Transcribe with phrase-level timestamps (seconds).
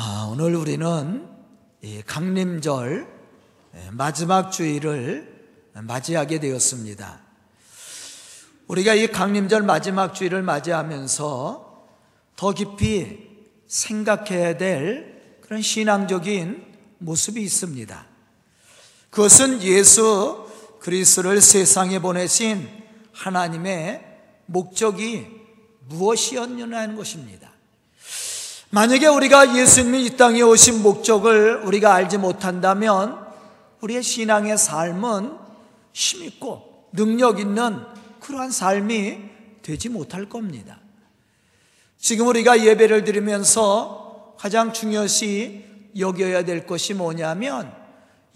[0.00, 1.28] 아, 오늘 우리는
[1.82, 3.08] 이 강림절
[3.90, 7.20] 마지막 주일을 맞이하게 되었습니다.
[8.68, 11.88] 우리가 이 강림절 마지막 주일을 맞이하면서
[12.36, 13.28] 더 깊이
[13.66, 16.64] 생각해야 될 그런 신앙적인
[16.98, 18.06] 모습이 있습니다.
[19.10, 22.68] 그것은 예수 그리스도를 세상에 보내신
[23.10, 24.04] 하나님의
[24.46, 25.26] 목적이
[25.88, 27.57] 무엇이었느냐는 것입니다.
[28.70, 33.18] 만약에 우리가 예수님이 이 땅에 오신 목적을 우리가 알지 못한다면
[33.80, 35.32] 우리의 신앙의 삶은
[35.92, 37.78] 힘있고 능력 있는
[38.20, 39.20] 그러한 삶이
[39.62, 40.80] 되지 못할 겁니다.
[41.96, 45.64] 지금 우리가 예배를 드리면서 가장 중요시
[45.98, 47.72] 여겨야 될 것이 뭐냐면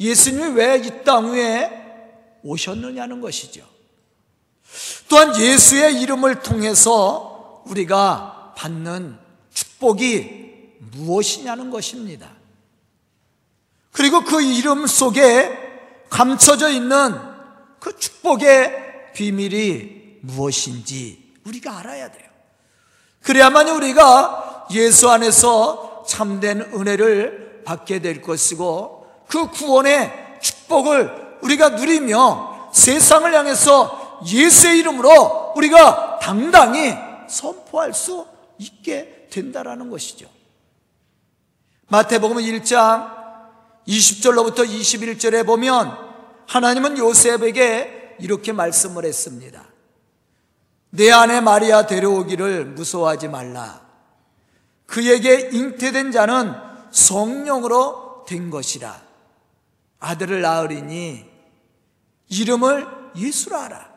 [0.01, 1.71] 예수님이 왜 이 땅 위에
[2.43, 3.65] 오셨느냐는 것이죠.
[5.09, 9.22] 또한 예수의 이름을 통해서 우리가 받는
[9.83, 12.31] 축복이 무엇이냐는 것입니다.
[13.91, 15.59] 그리고 그 이름 속에
[16.09, 17.19] 감춰져 있는
[17.81, 22.29] 그 축복의 비밀이 무엇인지 우리가 알아야 돼요.
[23.23, 33.35] 그래야만 우리가 예수 안에서 참된 은혜를 받게 될 것이고 그 구원의 축복을 우리가 누리며 세상을
[33.35, 36.95] 향해서 예수의 이름으로 우리가 당당히
[37.29, 38.27] 선포할 수
[38.59, 40.29] 있게 된다라는 것이죠.
[41.89, 43.23] 마태복음 1장
[43.89, 45.97] 20절로부터 21절에 보면
[46.47, 49.65] 하나님은 요셉에게 이렇게 말씀을 했습니다.
[50.91, 53.81] 내 아내 마리아 데려오기를 무서워하지 말라.
[54.87, 56.53] 그에게 잉태된 자는
[56.91, 59.01] 성령으로 된 것이라.
[59.99, 61.25] 아들을 낳으리니
[62.29, 63.91] 이름을 예수라 하라.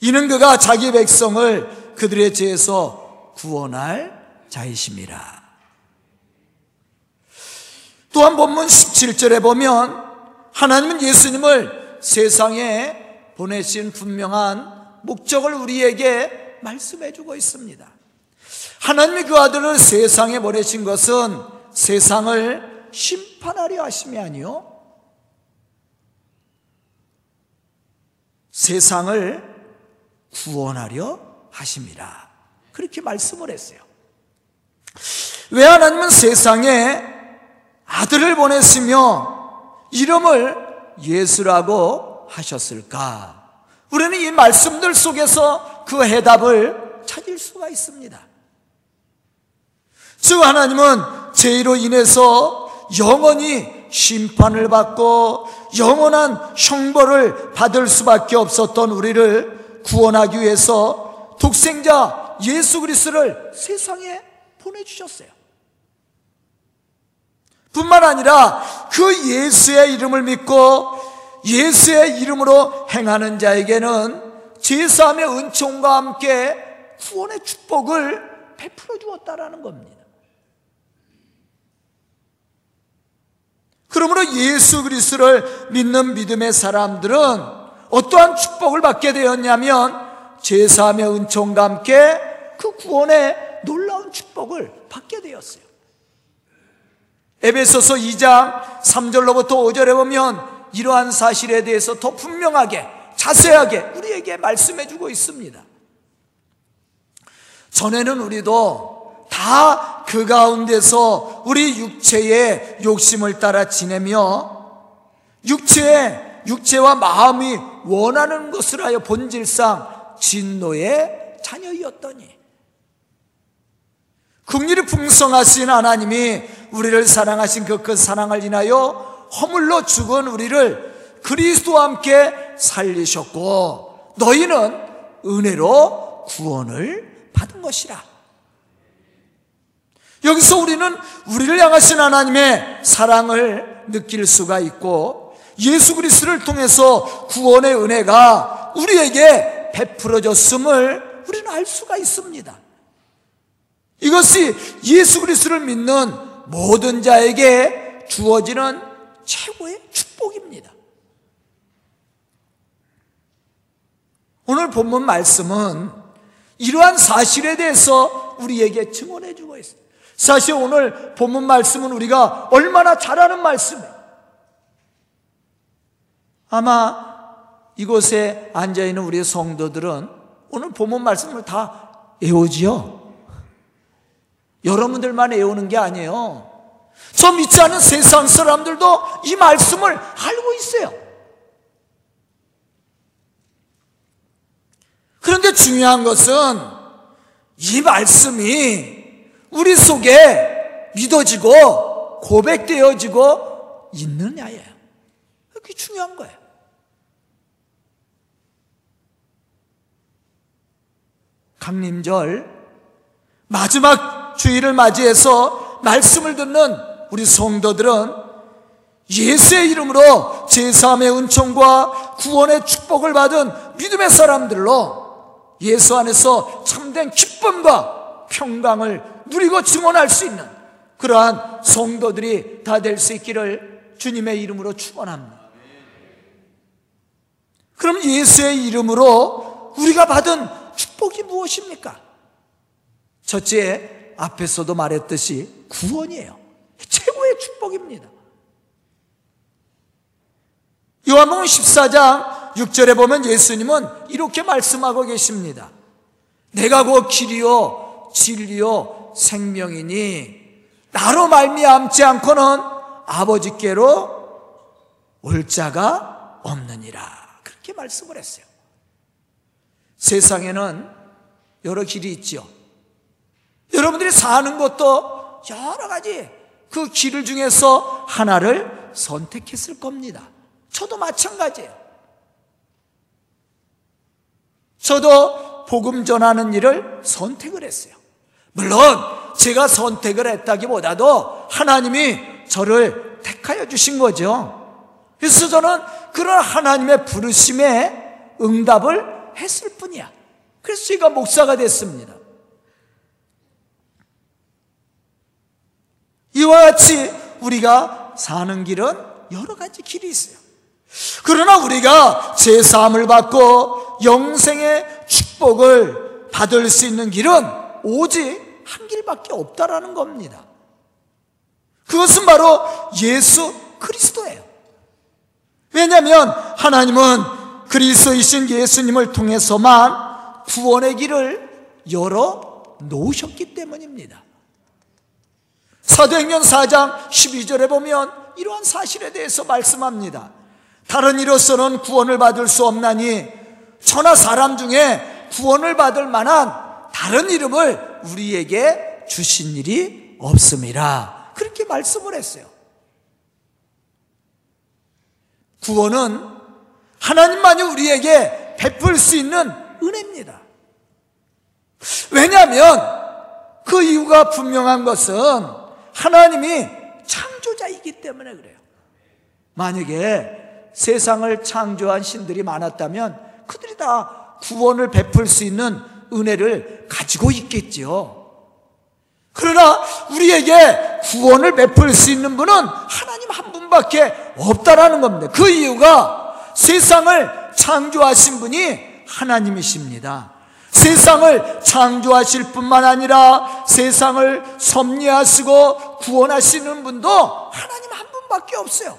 [0.00, 3.09] 이는 그가 자기 백성을 그들의 죄에서
[3.40, 5.50] 구원할 자이심이라.
[8.12, 10.04] 또한 본문 17절에 보면
[10.52, 17.90] 하나님은 예수님을 세상에 보내신 분명한 목적을 우리에게 말씀해 주고 있습니다.
[18.80, 21.40] 하나님이 그 아들을 세상에 보내신 것은
[21.72, 24.66] 세상을 심판하려 하심이 아니요.
[28.50, 29.64] 세상을
[30.32, 32.29] 구원하려 하심이라.
[32.80, 33.78] 그렇게 말씀을 했어요.
[35.50, 37.04] 왜 하나님은 세상에
[37.84, 40.56] 아들을 보냈으며 이름을
[41.02, 43.50] 예수라고 하셨을까?
[43.90, 48.18] 우리는 이 말씀들 속에서 그 해답을 찾을 수가 있습니다.
[50.18, 51.02] 즉, 하나님은
[51.34, 55.48] 죄로 인해서 영원히 심판을 받고
[55.78, 64.22] 영원한 형벌을 받을 수밖에 없었던 우리를 구원하기 위해서 독생자 예수 그리스도를 세상에
[64.58, 65.28] 보내주셨어요.
[67.72, 70.98] 뿐만 아니라 그 예수의 이름을 믿고
[71.44, 74.30] 예수의 이름으로 행하는 자에게는
[74.60, 76.56] 제사함의 은총과 함께
[77.00, 80.00] 구원의 축복을 베풀어 주었다라는 겁니다.
[83.88, 87.16] 그러므로 예수 그리스도를 믿는 믿음의 사람들은
[87.90, 90.08] 어떠한 축복을 받게 되었냐면
[90.42, 92.29] 제사함의 은총과 함께
[92.60, 95.62] 그 구원의 놀라운 축복을 받게 되었어요.
[97.42, 100.40] 에베소서 2장 3절로부터 5절에 보면
[100.74, 105.62] 이러한 사실에 대해서 더 분명하게 자세하게 우리에게 말씀해 주고 있습니다.
[107.70, 114.58] 전에는 우리도 다 그 가운데서 우리 육체의 욕심을 따라 지내며
[115.46, 122.39] 육체의 육체와 마음이 원하는 것을 하여 본질상 진노의 자녀이었더니
[124.50, 134.14] 긍휼이 풍성하신 하나님이 우리를 사랑하신 그, 그 사랑을 인하여 허물로 죽은 우리를 그리스도와 함께 살리셨고
[134.16, 134.76] 너희는
[135.24, 138.02] 은혜로 구원을 받은 것이라.
[140.24, 140.96] 여기서 우리는
[141.28, 151.48] 우리를 향하신 하나님의 사랑을 느낄 수가 있고 예수 그리스도를 통해서 구원의 은혜가 우리에게 베풀어졌음을 우리는
[151.50, 152.69] 알 수가 있습니다.
[154.00, 154.54] 이것이
[154.84, 156.12] 예수 그리스도를 믿는
[156.46, 158.80] 모든 자에게 주어지는
[159.24, 160.72] 최고의 축복입니다.
[164.46, 165.90] 오늘 본문 말씀은
[166.58, 169.88] 이러한 사실에 대해서 우리에게 증언해 주고 있습니다.
[170.16, 174.00] 사실 오늘 본문 말씀은 우리가 얼마나 잘 아는 말씀이에요.
[176.50, 177.10] 아마
[177.76, 180.08] 이곳에 앉아 있는 우리 성도들은
[180.50, 182.99] 오늘 본문 말씀을 다 외우지요.
[184.64, 186.50] 여러분들만 애우는 게 아니에요.
[187.12, 190.92] 저 믿지 않는 세상 사람들도 이 말씀을 알고 있어요.
[195.20, 196.34] 그런데 중요한 것은
[197.56, 204.70] 이 말씀이 우리 속에 믿어지고 고백되어지고 있느냐예요.
[205.52, 206.38] 그게 중요한 거예요.
[211.58, 212.48] 강림절
[213.48, 216.74] 마지막 주일을 맞이해서 말씀을 듣는
[217.10, 218.14] 우리 성도들은
[219.10, 229.62] 예수의 이름으로 제3의 은총과 구원의 축복을 받은 믿음의 사람들로 예수 안에서 참된 기쁨과 평강을 누리고
[229.62, 230.48] 증언할 수 있는
[230.96, 235.38] 그러한 성도들이 다 될 수 있기를 주님의 이름으로 축원합니다.
[237.76, 242.00] 그럼 예수의 이름으로 우리가 받은 축복이 무엇입니까?
[243.24, 246.38] 첫째, 앞에서도 말했듯이 구원이에요.
[246.78, 248.08] 최고의 축복입니다.
[251.08, 255.70] 요한복음 14장 6절에 보면 예수님은 이렇게 말씀하고 계십니다.
[256.52, 260.40] 내가 곧 길이요 진리요 생명이니
[260.92, 262.42] 나로 말미암지 않고는
[263.06, 264.20] 아버지께로
[265.22, 267.40] 올 자가 없느니라.
[267.42, 268.44] 그렇게 말씀을 했어요.
[269.96, 270.90] 세상에는
[271.64, 272.46] 여러 길이 있죠.
[273.72, 276.28] 여러분들이 사는 것도 여러 가지
[276.70, 280.28] 그길 중에서 하나를 선택했을 겁니다.
[280.70, 281.80] 저도 마찬가지예요.
[284.78, 287.94] 저도 복음 전하는 일을 선택을 했어요.
[288.52, 288.80] 물론
[289.36, 294.56] 제가 선택을 했다기보다도 하나님이 저를 택하여 주신 거죠.
[295.18, 295.80] 그래서 저는
[296.12, 300.10] 그런 하나님의 부르심에 응답을 했을 뿐이야.
[300.62, 302.14] 그래서 제가 목사가 됐습니다.
[306.34, 308.86] 이와 같이 우리가 사는 길은
[309.32, 310.38] 여러 가지 길이 있어요.
[311.22, 317.32] 그러나 우리가 제 삶을 받고 영생의 축복을 받을 수 있는 길은
[317.84, 320.44] 오직 한 길밖에 없다라는 겁니다.
[321.86, 322.62] 그것은 바로
[323.02, 324.44] 예수 그리스도예요.
[325.72, 331.50] 왜냐하면 하나님은 그리스도이신 예수님을 통해서만 구원의 길을
[331.90, 334.22] 열어 놓으셨기 때문입니다.
[335.90, 340.30] 사도행전 4장 12절에 보면 이러한 사실에 대해서 말씀합니다.
[340.86, 343.28] 다른 이로서는 구원을 받을 수 없나니
[343.82, 346.54] 천하 사람 중에 구원을 받을 만한
[346.92, 351.32] 다른 이름을 우리에게 주신 일이 없음이라.
[351.34, 352.46] 그렇게 말씀을 했어요.
[355.60, 356.24] 구원은
[357.00, 359.52] 하나님만이 우리에게 베풀 수 있는
[359.82, 360.40] 은혜입니다.
[362.12, 363.00] 왜냐하면
[363.64, 365.59] 그 이유가 분명한 것은
[366.00, 366.66] 하나님이
[367.06, 368.56] 창조자이기 때문에 그래요.
[369.52, 375.78] 만약에 세상을 창조한 신들이 많았다면 그들이 다 구원을 베풀 수 있는
[376.10, 378.16] 은혜를 가지고 있겠지요.
[379.32, 379.80] 그러나
[380.10, 385.30] 우리에게 구원을 베풀 수 있는 분은 하나님 한 분밖에 없다라는 겁니다.
[385.30, 390.39] 그 이유가 세상을 창조하신 분이 하나님이십니다.
[390.70, 398.98] 세상을 창조하실 뿐만 아니라 세상을 섭리하시고 구원하시는 분도 하나님 한 분밖에 없어요.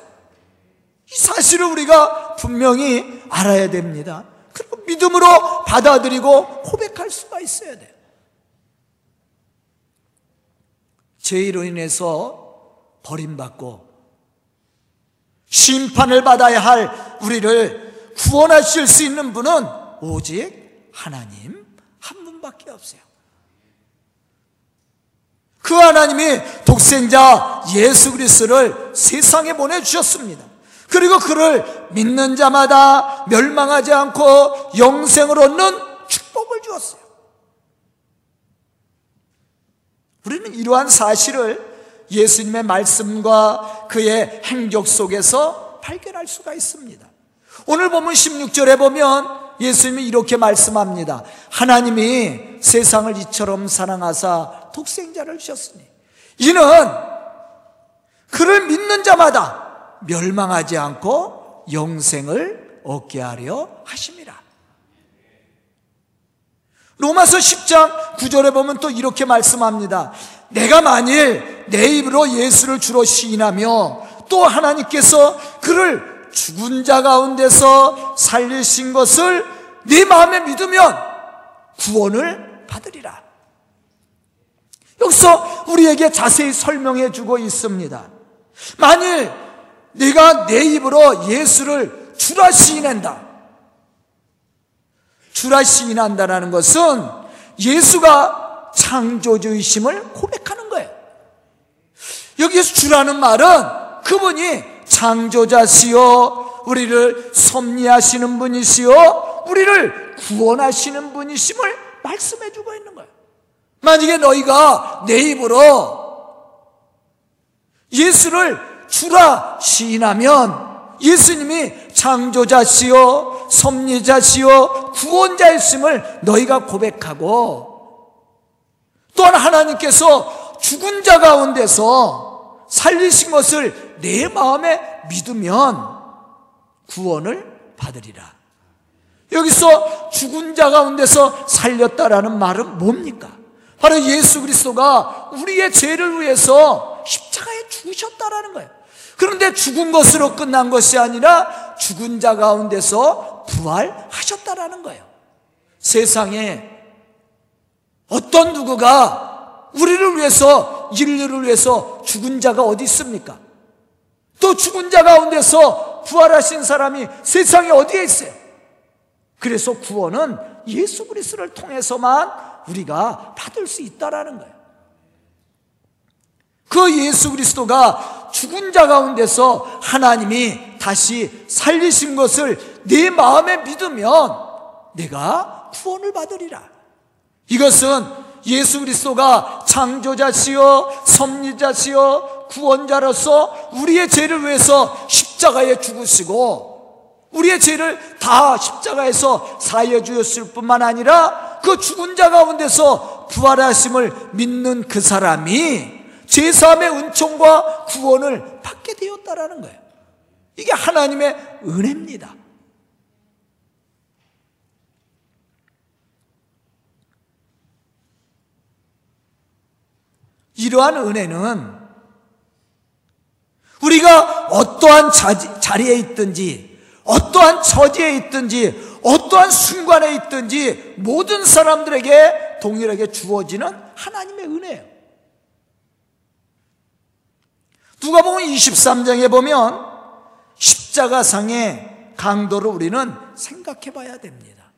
[1.12, 4.25] 이 사실을 우리가 분명히 알아야 됩니다.
[4.54, 7.90] 그리고 믿음으로 받아들이고 고백할 수가 있어야 돼요.
[11.18, 13.90] 죄로 인해서 버림받고
[15.50, 19.68] 심판을 받아야 할 우리를 구원하실 수 있는 분은
[20.01, 21.61] 오직 하나님
[22.41, 23.00] 한 분밖에 없어요.
[25.62, 30.43] 그 하나님이 독생자 예수 그리스도를 세상에 보내 주셨습니다.
[30.89, 37.01] 그리고 그를 믿는 자마다 멸망하지 않고 영생을 얻는 축복을 주었어요.
[40.25, 41.71] 우리는 이러한 사실을
[42.10, 47.07] 예수님의 말씀과 그의 행적 속에서 발견할 수가 있습니다.
[47.67, 51.24] 오늘 보면 16절에 보면 예수님이 이렇게 말씀합니다.
[51.50, 55.84] 하나님이 세상을 이처럼 사랑하사 독생자를 주셨으니
[56.39, 56.62] 이는
[58.30, 64.41] 그를 믿는 자마다 멸망하지 않고 영생을 얻게 하려 하심이라.
[66.98, 70.12] 로마서 10장 9절에 보면 또 이렇게 말씀합니다.
[70.50, 79.46] 내가 만일 내 입으로 예수를 주로 시인하며 또 하나님께서 그를 죽은 자 가운데서 살리신 것을
[79.84, 80.98] 네 마음에 믿으면
[81.80, 83.22] 구원을 받으리라.
[85.02, 88.10] 여기서 우리에게 자세히 설명해 주고 있습니다.
[88.78, 89.32] 만일
[89.94, 93.22] 내가 내 입으로 예수를 주라 시인한다.
[95.34, 97.10] 주라 시인한다라는 것은
[97.60, 100.90] 예수가 창조주이심을 고백하는 거예요.
[102.40, 113.10] 여기서 주라는 말은 그분이 창조자시요 우리를 섭리하시는 분이시요 우리를 구원하시는 분이심을 말씀해 주고 있는 거예요.
[113.79, 116.12] 만약에 너희가 내 입으로
[117.91, 120.69] 예수를 주라 시인하면
[121.01, 127.71] 예수님이 창조자시요 섭리자시요 구원자였음을 너희가 고백하고
[129.15, 132.31] 또한 하나님께서 죽은 자 가운데서
[132.71, 136.01] 살리신 것을 내 마음에 믿으면
[136.88, 138.34] 구원을 받으리라.
[139.31, 143.29] 여기서 죽은 자 가운데서 살렸다라는 말은 뭡니까?
[143.79, 148.70] 바로 예수 그리스도가 우리의 죄를 위해서 십자가에 죽으셨다라는 거예요.
[149.17, 155.03] 그런데 죽은 것으로 끝난 것이 아니라 죽은 자 가운데서 부활하셨다라는 거예요.
[155.79, 156.70] 세상에
[158.08, 163.39] 어떤 누구가 우리를 위해서 인류를 위해서 죽은 자가 어디 있습니까?
[164.41, 168.33] 또 죽은 자 가운데서 부활하신 사람이 세상에 어디에 있어요?
[169.39, 172.29] 그래서 구원은 예수 그리스도를 통해서만
[172.67, 174.53] 우리가 받을 수 있다라는 거예요.
[176.67, 184.38] 그 예수 그리스도가 죽은 자 가운데서 하나님이 다시 살리신 것을 내 마음에 믿으면
[184.93, 186.63] 내가 구원을 받으리라.
[187.50, 188.05] 이것은
[188.45, 196.72] 예수 그리스도가 창조자시요 섭리자시요 구원자로서 우리의 죄를 위해서 십자가에 죽으시고
[197.31, 205.00] 우리의 죄를 다 십자가에서 사해 주었을 뿐만 아니라 그 죽은 자 가운데서 부활하심을 믿는 그
[205.00, 209.79] 사람이 제3의 은총과 구원을 받게 되었다라는 거예요.
[210.58, 212.36] 이게 하나님의 은혜입니다.
[220.55, 221.81] 이러한 은혜는
[223.84, 225.12] 우리가 어떠한
[225.60, 234.92] 자리에 있든지, 어떠한 처지에 있든지, 어떠한 순간에 있든지 모든 사람들에게 동일하게 주어지는 하나님의 은혜예요.
[238.04, 239.86] 누가복음 23장에 보면
[240.56, 244.72] 십자가상의 강도를 우리는 생각해 봐야 됩니다.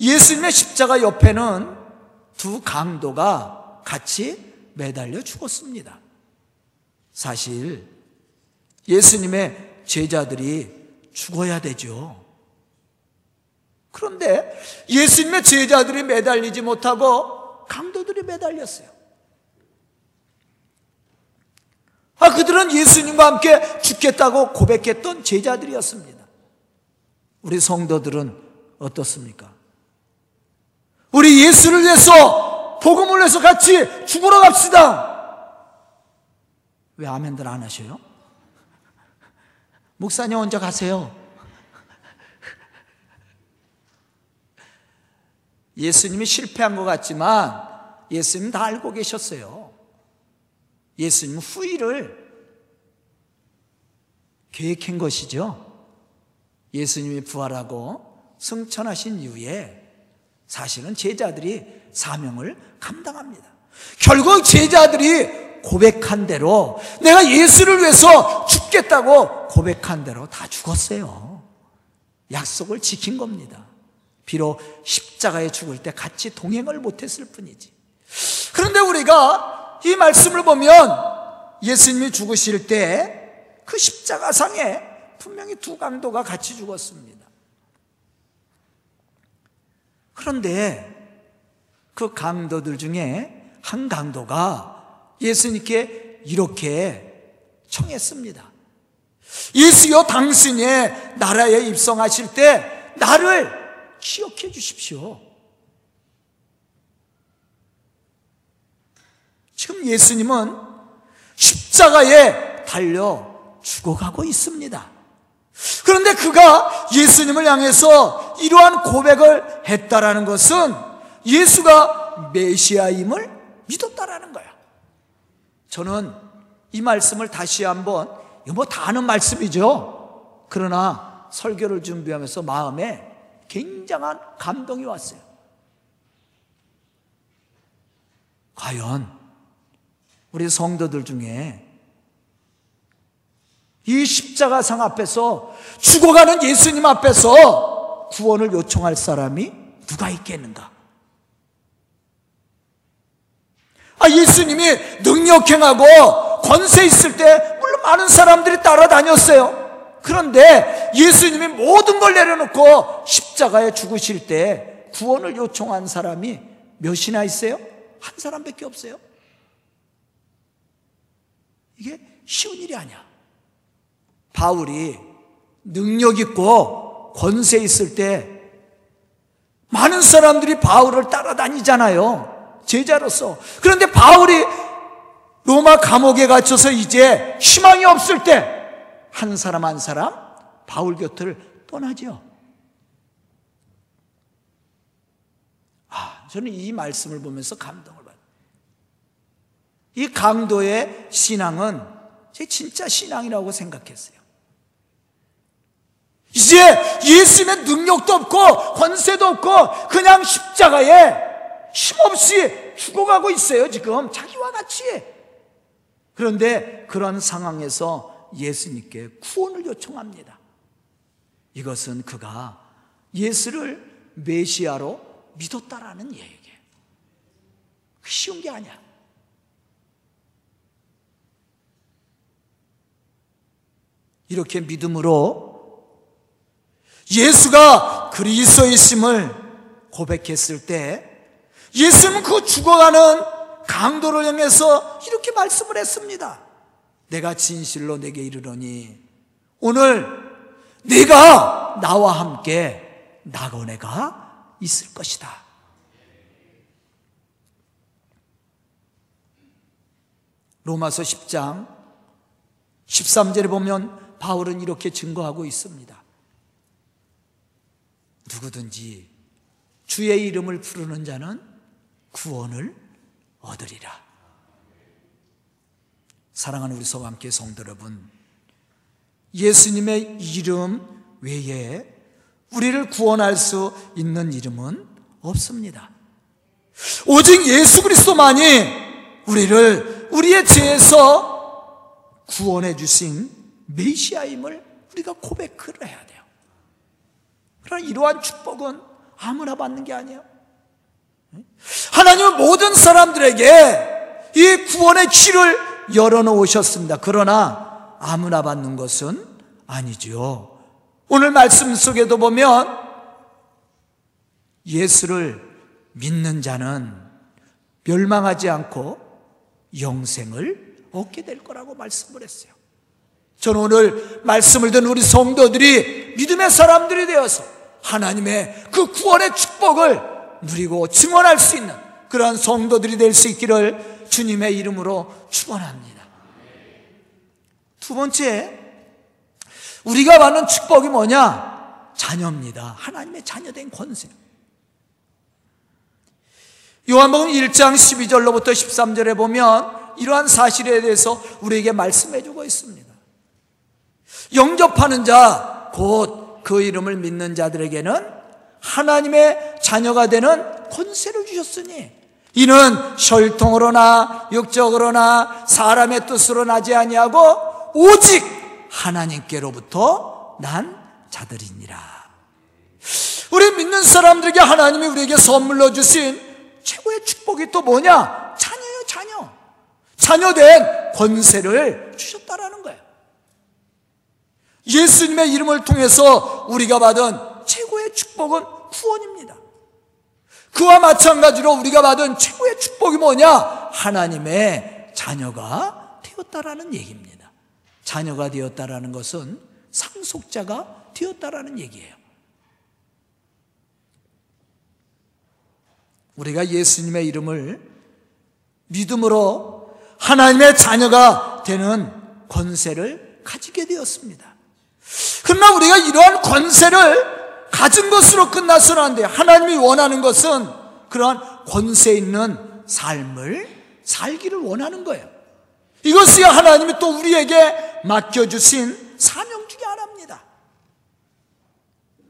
[0.00, 1.76] 예수님의 십자가 옆에는
[2.36, 6.00] 두 강도가 같이 매달려 죽었습니다.
[7.16, 7.88] 사실
[8.86, 10.70] 예수님의 제자들이
[11.14, 12.22] 죽어야 되죠.
[13.90, 14.54] 그런데
[14.86, 18.90] 예수님의 제자들이 매달리지 못하고 강도들이 매달렸어요.
[22.18, 26.26] 아, 그들은 예수님과 함께 죽겠다고 고백했던 제자들이었습니다.
[27.40, 28.36] 우리 성도들은
[28.78, 29.54] 어떻습니까?
[31.12, 35.15] 우리 예수를 위해서, 복음을 위해서 같이 죽으러 갑시다.
[36.96, 37.98] 왜 아멘들 안 하셔요?
[39.98, 41.14] 목사님 먼저 가세요.
[45.76, 47.68] 예수님이 실패한 것 같지만
[48.10, 49.74] 예수님 다 알고 계셨어요.
[50.98, 52.26] 예수님 후일을
[54.52, 55.62] 계획한 것이죠.
[56.72, 59.82] 예수님이 부활하고 승천하신 이후에
[60.46, 63.44] 사실은 제자들이 사명을 감당합니다.
[63.98, 71.42] 결국 제자들이 고백한 대로 내가 예수를 위해서 죽겠다고 고백한 대로 다 죽었어요.
[72.30, 73.66] 약속을 지킨 겁니다.
[74.24, 77.72] 비록 십자가에 죽을 때 같이 동행을 못했을 뿐이지.
[78.52, 80.90] 그런데 우리가 이 말씀을 보면
[81.62, 83.26] 예수님이 죽으실 때
[83.66, 84.80] 그 십자가상에
[85.18, 87.26] 분명히 두 강도가 같이 죽었습니다.
[90.14, 90.94] 그런데
[91.92, 94.75] 그 강도들 중에 한 강도가
[95.20, 97.32] 예수님께 이렇게
[97.68, 98.52] 청했습니다.
[99.54, 103.50] 예수여 당신의 나라에 입성하실 때 나를
[104.00, 105.20] 기억해 주십시오.
[109.54, 110.54] 지금 예수님은
[111.34, 114.90] 십자가에 달려 죽어가고 있습니다.
[115.84, 120.74] 그런데 그가 예수님을 향해서 이러한 고백을 했다라는 것은
[121.24, 123.30] 예수가 메시아임을
[123.66, 124.45] 믿었다라는 거야.
[125.76, 126.10] 저는
[126.72, 128.08] 이 말씀을 다시 한번
[128.50, 130.46] 뭐다 아는 말씀이죠.
[130.48, 133.14] 그러나 설교를 준비하면서 마음에
[133.46, 135.20] 굉장한 감동이 왔어요.
[138.54, 139.06] 과연
[140.32, 141.62] 우리 성도들 중에
[143.84, 149.52] 이 십자가상 앞에서 죽어가는 예수님 앞에서 구원을 요청할 사람이
[149.86, 150.75] 누가 있겠는가?
[154.06, 155.84] 아, 예수님이 능력 행하고
[156.42, 159.66] 권세 있을 때 물론 많은 사람들이 따라다녔어요.
[160.02, 166.40] 그런데 예수님이 모든 걸 내려놓고 십자가에 죽으실 때 구원을 요청한 사람이
[166.78, 167.58] 몇이나 있어요?
[168.00, 168.98] 한 사람밖에 없어요.
[171.76, 173.04] 이게 쉬운 일이 아니야.
[174.32, 174.98] 바울이
[175.64, 178.28] 능력 있고 권세 있을 때
[179.68, 182.35] 많은 사람들이 바울을 따라다니잖아요.
[182.66, 183.38] 제자로서.
[183.62, 184.44] 그런데 바울이
[185.44, 188.56] 로마 감옥에 갇혀서 이제 희망이 없을 때
[189.16, 190.12] 한 사람 한 사람
[190.66, 192.22] 바울 곁을 떠나죠.
[195.88, 198.20] 아, 저는 이 말씀을 보면서 감동을 받아요.
[199.94, 201.80] 이 강도의 신앙은
[202.32, 204.18] 제 진짜 신앙이라고 생각했어요.
[206.34, 211.25] 이제 예수님의 능력도 없고 권세도 없고 그냥 십자가에
[211.76, 214.10] 힘없이 죽어가고 있어요, 지금.
[214.10, 214.82] 자기와 같이.
[216.14, 220.38] 그런데 그런 상황에서 예수님께 구원을 요청합니다.
[221.52, 222.64] 이것은 그가
[223.14, 225.00] 예수를 메시아로
[225.34, 226.58] 믿었다라는 얘기예요.
[228.06, 228.80] 쉬운 게 아니야.
[234.28, 235.56] 이렇게 믿음으로
[237.10, 241.15] 예수가 그리스도이심을 고백했을 때
[241.76, 246.40] 예수는 그 죽어가는 강도를 향해서 이렇게 말씀을 했습니다.
[247.08, 248.98] 내가 진실로 내게 이르러니
[249.60, 250.06] 오늘
[250.84, 255.44] 네가 나와 함께 낙원에가 있을 것이다.
[260.64, 261.68] 로마서 10장
[262.86, 266.02] 13절에 보면 바울은 이렇게 증거하고 있습니다.
[268.32, 269.08] 누구든지
[269.86, 271.55] 주의 이름을 부르는 자는
[272.16, 272.74] 구원을
[273.40, 273.92] 얻으리라.
[276.32, 278.10] 사랑하는 우리 서와 함께 성도 여러분,
[279.34, 281.94] 예수님의 이름 외에
[282.52, 284.86] 우리를 구원할 수 있는 이름은
[285.20, 285.90] 없습니다.
[287.06, 288.42] 오직 예수 그리스도만이
[289.26, 293.30] 우리를 우리의 죄에서 구원해 주신
[293.66, 296.22] 메시아임을 우리가 고백을 해야 돼요.
[297.62, 298.80] 그러나 이러한 축복은
[299.18, 300.35] 아무나 받는 게 아니에요.
[301.92, 303.96] 하나님은 모든 사람들에게
[304.34, 305.58] 이 구원의 길을
[305.94, 306.98] 열어놓으셨습니다.
[306.98, 309.26] 그러나 아무나 받는 것은
[309.66, 310.58] 아니죠.
[311.08, 312.86] 오늘 말씀 속에도 보면
[314.66, 315.40] 예수를
[315.92, 316.92] 믿는 자는
[317.84, 318.98] 멸망하지 않고
[319.80, 322.52] 영생을 얻게 될 거라고 말씀을 했어요.
[323.38, 327.44] 저는 오늘 말씀을 듣는 우리 성도들이 믿음의 사람들이 되어서
[327.82, 331.74] 하나님의 그 구원의 축복을 누리고 증언할 수 있는
[332.08, 336.04] 그러한 성도들이 될 수 있기를 주님의 이름으로 축원합니다.
[337.80, 338.58] 두 번째,
[339.84, 341.92] 우리가 받는 축복이 뭐냐?
[341.96, 342.74] 자녀입니다.
[342.78, 344.08] 하나님의 자녀된 권세.
[346.88, 352.86] 요한복음 1장 12절로부터 13절에 보면 이러한 사실에 대해서 우리에게 말씀해 주고 있습니다.
[354.34, 358.06] 영접하는 자, 곧 그 이름을 믿는 자들에게는
[358.66, 361.92] 하나님의 자녀가 되는 권세를 주셨으니
[362.34, 362.54] 이는
[362.98, 368.24] 혈통으로나 육적으로나 사람의 뜻으로 나지 아니하고 오직
[368.70, 370.76] 하나님께로부터 난
[371.10, 371.96] 자들이니라.
[373.30, 376.20] 우리 믿는 사람들에게 하나님이 우리에게 선물로 주신
[376.62, 378.34] 최고의 축복이 또 뭐냐?
[378.36, 379.30] 자녀요, 자녀.
[379.96, 382.78] 자녀된 권세를 주셨다라는 거예요.
[384.66, 389.36] 예수님의 이름을 통해서 우리가 받은 최고의 축복은 구원입니다.
[390.52, 393.28] 그와 마찬가지로 우리가 받은 최고의 축복이 뭐냐?
[393.72, 397.30] 하나님의 자녀가 되었다라는 얘기입니다.
[397.84, 401.94] 자녀가 되었다라는 것은 상속자가 되었다라는 얘기예요.
[406.16, 407.60] 우리가 예수님의 이름을
[408.68, 411.92] 믿음으로 하나님의 자녀가 되는
[412.28, 414.34] 권세를 가지게 되었습니다.
[415.24, 419.08] 그러나 우리가 이러한 권세를 가진 것으로 끝나서는 안 돼요.
[419.10, 420.48] 하나님이 원하는 것은
[420.88, 423.48] 그러한 권세 있는 삶을
[423.84, 425.08] 살기를 원하는 거예요.
[425.82, 430.22] 이것이 하나님이 또 우리에게 맡겨주신 사명 중에 하나입니다.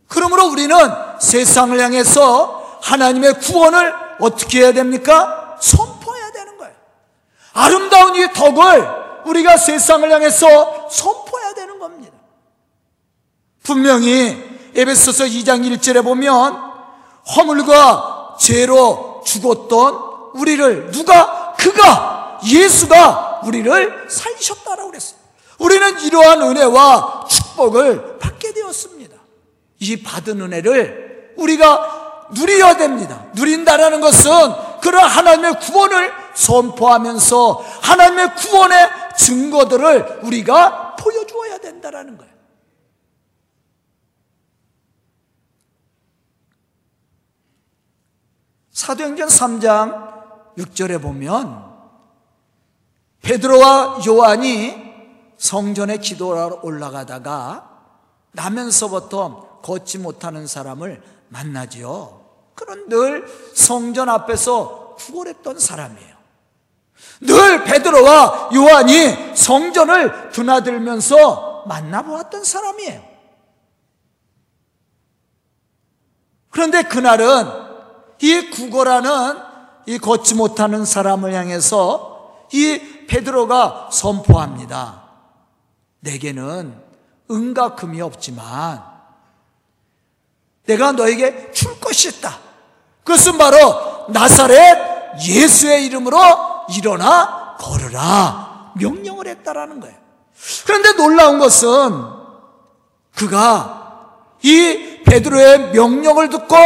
[0.08, 0.76] 그러므로 우리는
[1.20, 5.56] 세상을 향해서 하나님의 구원을 어떻게 해야 됩니까?
[5.60, 6.56] 선포해야 되는
[7.56, 8.86] 아름다운 이 덕을
[9.24, 12.12] 우리가 세상을 향해서 선포해야 되는 겁니다.
[13.62, 14.45] 분명히
[14.76, 16.54] 에베소서 2장 1절에 보면
[17.34, 25.18] 허물과 죄로 죽었던 우리를 누가 그가 예수가 우리를 살리셨다라고 그랬어요.
[25.58, 29.16] 우리는 이러한 은혜와 축복을 받게 되었습니다.
[29.78, 33.24] 이 받은 은혜를 우리가 누려야 됩니다.
[33.34, 34.30] 누린다라는 것은
[34.82, 42.25] 그런 하나님의 구원을 선포하면서 하나님의 구원의 증거들을 우리가 보여주어야 된다라는 거예요.
[48.76, 51.64] 사도행전 3장 6절에 보면
[53.22, 54.76] 베드로와 요한이
[55.38, 57.70] 성전에 기도하러 올라가다가
[58.32, 62.20] 나면서부터 걷지 못하는 사람을 만나지요.
[62.54, 66.16] 그런 늘 성전 앞에서 구걸했던 사람이에요.
[67.22, 73.02] 늘 베드로와 요한이 성전을 드나들면서 만나보았던 사람이에요.
[76.50, 77.65] 그런데 그날은
[78.20, 79.38] 이 구걸하는
[79.86, 85.02] 이 걷지 못하는 사람을 향해서 이 베드로가 선포합니다.
[86.00, 86.80] 내게는
[87.30, 88.82] 은과 금이 없지만
[90.66, 92.38] 내가 너에게 줄 것이 있다.
[93.04, 96.18] 그것은 바로 나사렛 예수의 이름으로
[96.76, 99.96] 일어나 걸으라 명령을 했다라는 거예요.
[100.66, 102.16] 그런데 놀라운 것은
[103.14, 104.10] 그가
[104.42, 106.56] 이 베드로의 명령을 듣고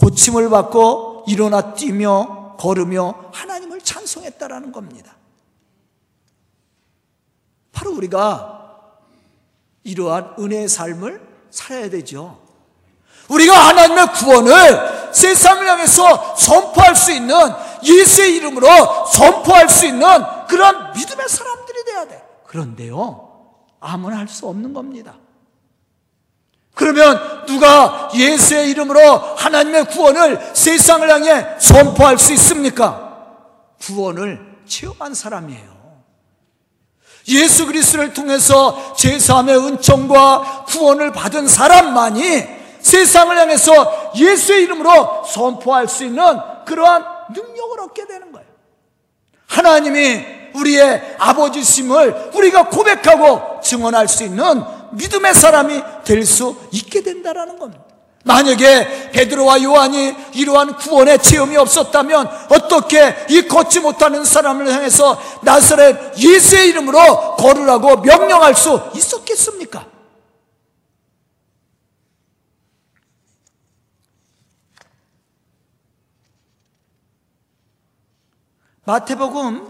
[0.00, 5.16] 고침을 받고 일어나 뛰며 걸으며 하나님을 찬송했다라는 겁니다.
[7.72, 8.92] 바로 우리가
[9.84, 12.38] 이러한 은혜의 삶을 살아야 되죠.
[13.28, 17.34] 우리가 하나님의 구원을 세상을 향해서 선포할 수 있는
[17.82, 18.68] 예수의 이름으로
[19.06, 20.06] 선포할 수 있는
[20.48, 22.22] 그런 믿음의 사람들이 돼야 돼.
[22.46, 25.16] 그런데요, 아무나 할 수 없는 겁니다.
[26.76, 33.16] 그러면 누가 예수의 이름으로 하나님의 구원을 세상을 향해 선포할 수 있습니까?
[33.80, 35.76] 구원을 체험한 사람이에요.
[37.28, 42.44] 예수 그리스도를 통해서 제3의 은총과 구원을 받은 사람만이
[42.80, 46.22] 세상을 향해서 예수의 이름으로 선포할 수 있는
[46.66, 47.02] 그러한
[47.34, 48.46] 능력을 얻게 되는 거예요.
[49.46, 54.62] 하나님이 우리의 아버지심을 우리가 고백하고 증언할 수 있는
[54.96, 57.84] 믿음의 사람이 될 수 있게 된다라는 겁니다.
[58.24, 66.70] 만약에 베드로와 요한이 이러한 구원의 체험이 없었다면 어떻게 이 걷지 못하는 사람을 향해서 나사렛 예수의
[66.70, 69.86] 이름으로 걸으라고 명령할 수 있었겠습니까?
[78.84, 79.68] 마태복음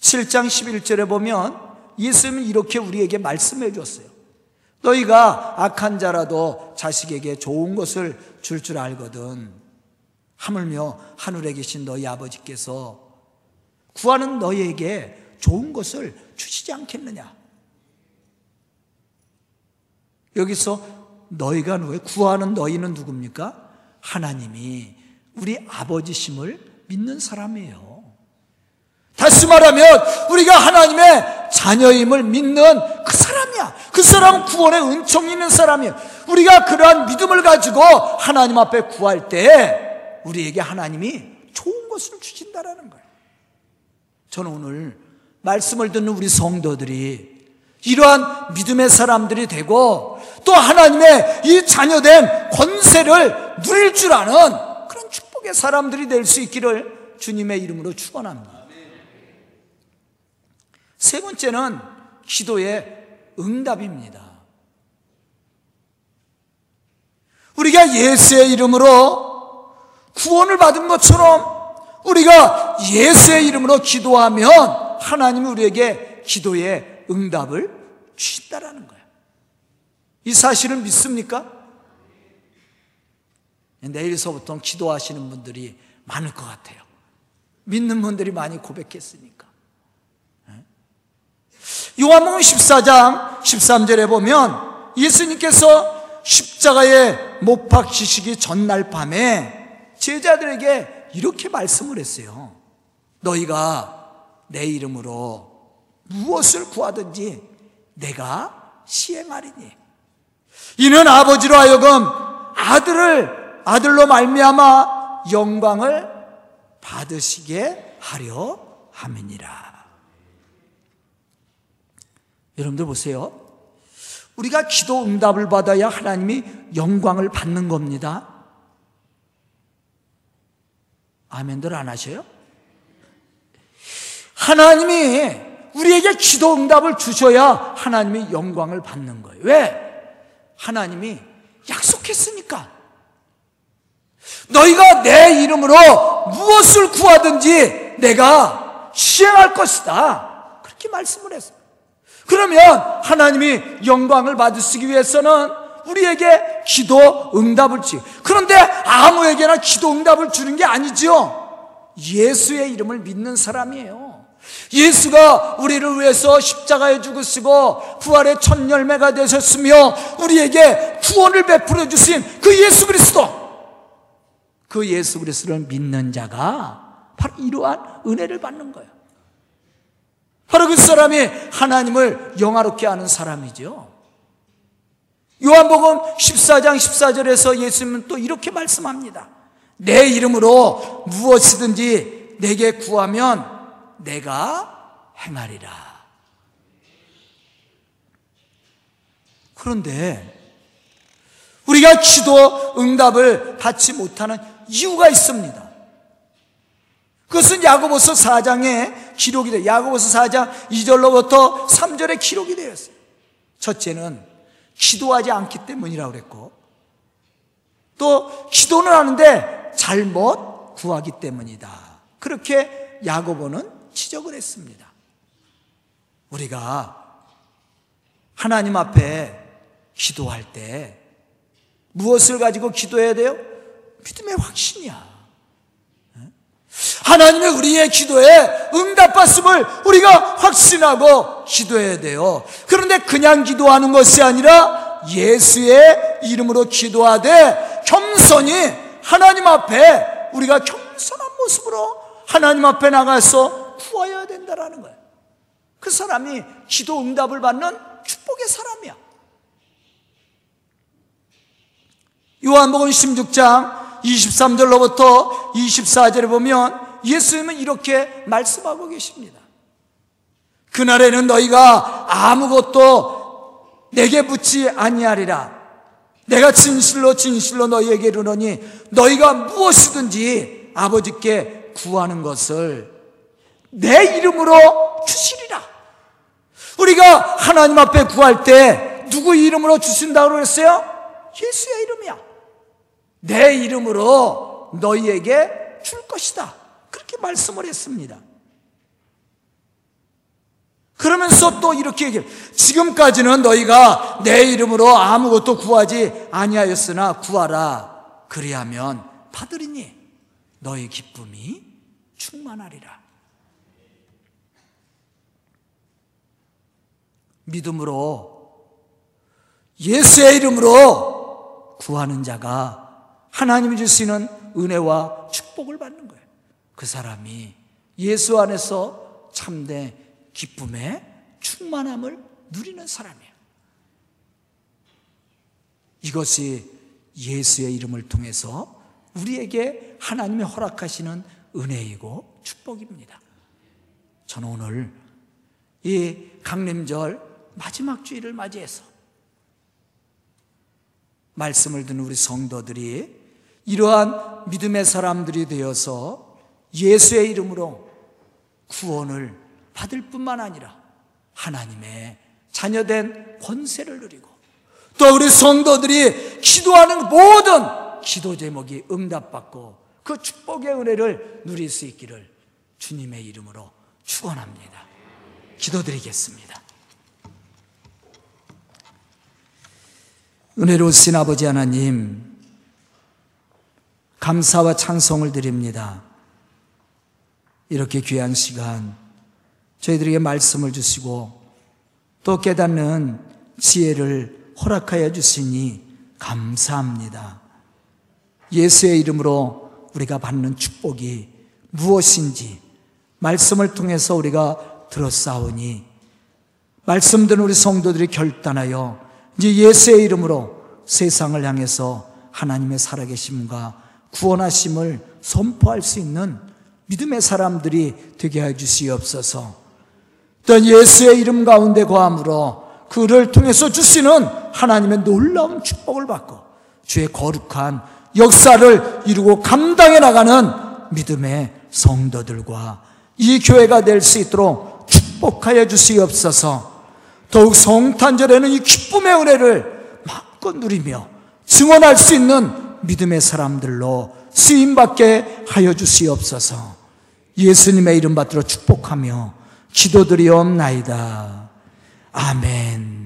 [0.00, 1.58] 7장 11절에 보면
[1.98, 4.17] 예수님은 이렇게 우리에게 말씀해 줬어요.
[4.80, 9.52] 너희가 악한 자라도 자식에게 좋은 것을 줄줄 줄 알거든.
[10.36, 13.08] 하물며 하늘에 계신 너희 아버지께서
[13.92, 17.34] 구하는 너희에게 좋은 것을 주시지 않겠느냐?
[20.36, 20.80] 여기서
[21.28, 22.00] 너희가 누구예요?
[22.02, 23.68] 구하는 너희는 누굽니까?
[24.00, 24.94] 하나님이
[25.34, 28.04] 우리 아버지심을 믿는 사람이에요.
[29.16, 29.84] 다시 말하면
[30.30, 33.74] 우리가 하나님의 자녀임을 믿는 그 사람이야.
[33.92, 35.94] 그 사람은 구원의 은총이 있는 사람이에요.
[36.28, 43.04] 우리가 그러한 믿음을 가지고 하나님 앞에 구할 때 우리에게 하나님이 좋은 것을 주신다라는 거예요.
[44.30, 44.98] 저는 오늘
[45.42, 47.38] 말씀을 듣는 우리 성도들이
[47.84, 54.34] 이러한 믿음의 사람들이 되고 또 하나님의 이 자녀된 권세를 누릴 줄 아는
[54.88, 58.57] 그런 축복의 사람들이 될 수 있기를 주님의 이름으로 축원합니다.
[60.98, 61.78] 세 번째는
[62.26, 63.06] 기도의
[63.38, 64.28] 응답입니다.
[67.56, 69.74] 우리가 예수의 이름으로
[70.14, 71.58] 구원을 받은 것처럼
[72.04, 74.50] 우리가 예수의 이름으로 기도하면
[75.00, 77.76] 하나님이 우리에게 기도의 응답을
[78.16, 79.04] 주신다라는 거예요.
[80.24, 81.50] 이 사실을 믿습니까?
[83.80, 86.82] 내일서부터 기도하시는 분들이 많을 것 같아요.
[87.64, 89.37] 믿는 분들이 많이 고백했으니까.
[92.00, 102.54] 요한복음 14장 13절에 보면 예수님께서 십자가에 못 박히시기 전날 밤에 제자들에게 이렇게 말씀을 했어요.
[103.20, 103.98] 너희가
[104.48, 105.50] 내 이름으로
[106.04, 107.42] 무엇을 구하든지
[107.94, 109.76] 내가 시행하리니.
[110.78, 112.06] 이는 아버지로 하여금
[112.56, 116.08] 아들을 아들로 말미암아 영광을
[116.80, 118.58] 받으시게 하려
[118.92, 119.77] 함이니라.
[122.58, 123.32] 여러분들 보세요.
[124.36, 126.44] 우리가 기도 응답을 받아야 하나님이
[126.76, 128.26] 영광을 받는 겁니다.
[131.28, 132.24] 아멘들 안 하셔요?
[134.34, 135.40] 하나님이
[135.74, 139.40] 우리에게 기도 응답을 주셔야 하나님이 영광을 받는 거예요.
[139.42, 139.88] 왜?
[140.56, 141.18] 하나님이
[141.68, 142.70] 약속했으니까.
[144.48, 145.74] 너희가 내 이름으로
[146.28, 150.60] 무엇을 구하든지 내가 시행할 것이다.
[150.62, 151.57] 그렇게 말씀을 했어요.
[152.28, 152.60] 그러면
[153.02, 155.50] 하나님이 영광을 받으시기 위해서는
[155.86, 158.00] 우리에게 기도 응답을 주.
[158.22, 161.48] 그런데 아무에게나 기도 응답을 주는 게 아니죠.
[161.98, 164.26] 예수의 이름을 믿는 사람이에요.
[164.72, 172.86] 예수가 우리를 위해서 십자가에 죽으시고 부활의 첫 열매가 되셨으며 우리에게 구원을 베풀어 주신 그 예수
[172.86, 173.48] 그리스도
[174.68, 178.97] 그 예수 그리스도를 믿는 자가 바로 이러한 은혜를 받는 거예요.
[180.48, 181.18] 바로 그 사람이
[181.52, 183.86] 하나님을 영화롭게 하는 사람이죠.
[185.44, 189.28] 요한복음 14장 14절에서 예수님은 또 이렇게 말씀합니다.
[189.76, 193.46] 내 이름으로 무엇이든지 내게 구하면
[193.98, 195.70] 내가 행하리라.
[199.54, 200.34] 그런데
[201.66, 205.67] 우리가 기도 응답을 받지 못하는 이유가 있습니다.
[207.28, 209.66] 그것은 야고보서 4장에 기록이 돼.
[209.66, 212.94] 야고보서 4장 2절로부터 3절에 기록이 되었어요.
[213.58, 214.24] 첫째는
[214.74, 216.52] 기도하지 않기 때문이라고 그랬고
[217.98, 221.68] 또 기도는 하는데 잘못 구하기 때문이다.
[222.18, 224.90] 그렇게 야고보는 지적을 했습니다.
[226.30, 227.26] 우리가
[228.34, 229.38] 하나님 앞에
[229.94, 230.98] 기도할 때
[231.92, 233.36] 무엇을 가지고 기도해야 돼요?
[234.04, 235.17] 믿음의 확신이야.
[237.04, 242.44] 하나님의 우리의 기도에 응답받음을 우리가 확신하고 기도해야 돼요.
[242.66, 248.52] 그런데 그냥 기도하는 것이 아니라 예수의 이름으로 기도하되 겸손히
[249.02, 254.96] 하나님 앞에 우리가 겸손한 모습으로 하나님 앞에 나가서 구하여야 된다라는 거예요.
[255.80, 258.96] 그 사람이 기도 응답을 받는 축복의 사람이야.
[262.44, 269.38] 요한복음 16장 23절로부터 24절에 보면 예수님은 이렇게 말씀하고 계십니다.
[270.72, 275.58] 그날에는 너희가 아무것도 내게 묻지 아니하리라.
[276.26, 282.92] 내가 진실로 진실로 너희에게 이르노니 너희가 무엇이든지 아버지께 구하는 것을
[283.70, 285.62] 내 이름으로 주시리라.
[286.78, 290.84] 우리가 하나님 앞에 구할 때 누구 이름으로 주신다고 그랬어요?
[291.42, 292.27] 예수의 이름이야.
[293.20, 296.54] 내 이름으로 너희에게 줄 것이다.
[296.90, 298.18] 그렇게 말씀을 했습니다.
[300.96, 302.28] 그러면서 또 이렇게 얘기해요.
[302.54, 308.26] 지금까지는 너희가 내 이름으로 아무것도 구하지 아니하였으나 구하라.
[308.28, 309.96] 그리하면 받으리니
[310.58, 311.62] 너희 기쁨이
[312.16, 312.98] 충만하리라.
[317.44, 318.36] 믿음으로
[319.80, 322.87] 예수의 이름으로 구하는 자가
[323.30, 326.24] 하나님이 주시는 은혜와 축복을 받는 거예요.
[326.74, 327.54] 그 사람이
[327.98, 329.94] 예수 안에서 참된
[330.32, 331.04] 기쁨의
[331.40, 333.32] 충만함을 누리는 사람이에요.
[336.02, 336.70] 이것이
[337.16, 338.80] 예수의 이름을 통해서
[339.14, 341.24] 우리에게 하나님이 허락하시는
[341.56, 343.20] 은혜이고 축복입니다.
[344.26, 344.92] 저는 오늘
[345.82, 347.20] 이 강림절
[347.54, 348.84] 마지막 주일을 맞이해서
[351.38, 353.16] 말씀을 듣는 우리 성도들이
[353.64, 356.36] 이러한 믿음의 사람들이 되어서
[356.74, 357.88] 예수의 이름으로
[358.66, 359.38] 구원을
[359.72, 360.76] 받을 뿐만 아니라
[361.34, 362.18] 하나님의
[362.50, 364.28] 자녀된 권세를 누리고
[364.98, 372.28] 또 우리 성도들이 기도하는 모든 기도 제목이 응답받고 그 축복의 은혜를 누릴 수 있기를
[372.78, 373.70] 주님의 이름으로
[374.04, 374.86] 축원합니다.
[375.58, 376.67] 기도드리겠습니다.
[380.60, 382.20] 은혜로우신 아버지 하나님,
[384.18, 386.02] 감사와 찬송을 드립니다.
[387.68, 388.96] 이렇게 귀한 시간
[389.78, 391.40] 저희들에게 말씀을 주시고
[392.24, 393.20] 또 깨닫는
[393.60, 395.80] 지혜를 허락하여 주시니
[396.18, 397.40] 감사합니다.
[398.50, 401.28] 예수의 이름으로 우리가 받는 축복이
[401.70, 402.60] 무엇인지
[403.20, 405.84] 말씀을 통해서 우리가 들었사오니
[406.84, 409.07] 말씀 듣는 우리 성도들이 결단하여
[409.38, 413.74] 이제 예수의 이름으로 세상을 향해서 하나님의 살아계심과
[414.10, 416.38] 구원하심을 선포할 수 있는
[416.86, 419.54] 믿음의 사람들이 되게 해 주시옵소서.
[420.46, 426.40] 또 예수의 이름 가운데 거함으로 그를 통해서 주시는 하나님의 놀라운 축복을 받고
[426.86, 427.82] 주의 거룩한
[428.16, 430.50] 역사를 이루고 감당해 나가는
[430.90, 432.82] 믿음의 성도들과
[433.18, 436.77] 이 교회가 될 수 있도록 축복하여 주시옵소서.
[437.30, 441.08] 더욱 성탄절에는 이 기쁨의 은혜를 마음껏 누리며
[441.46, 442.50] 증언할 수 있는
[442.82, 446.76] 믿음의 사람들로 쓰임받게 하여 주시옵소서.
[447.36, 449.34] 예수님의 이름 받들어 축복하며
[449.72, 451.48] 기도드리옵나이다.
[452.12, 452.97] 아멘.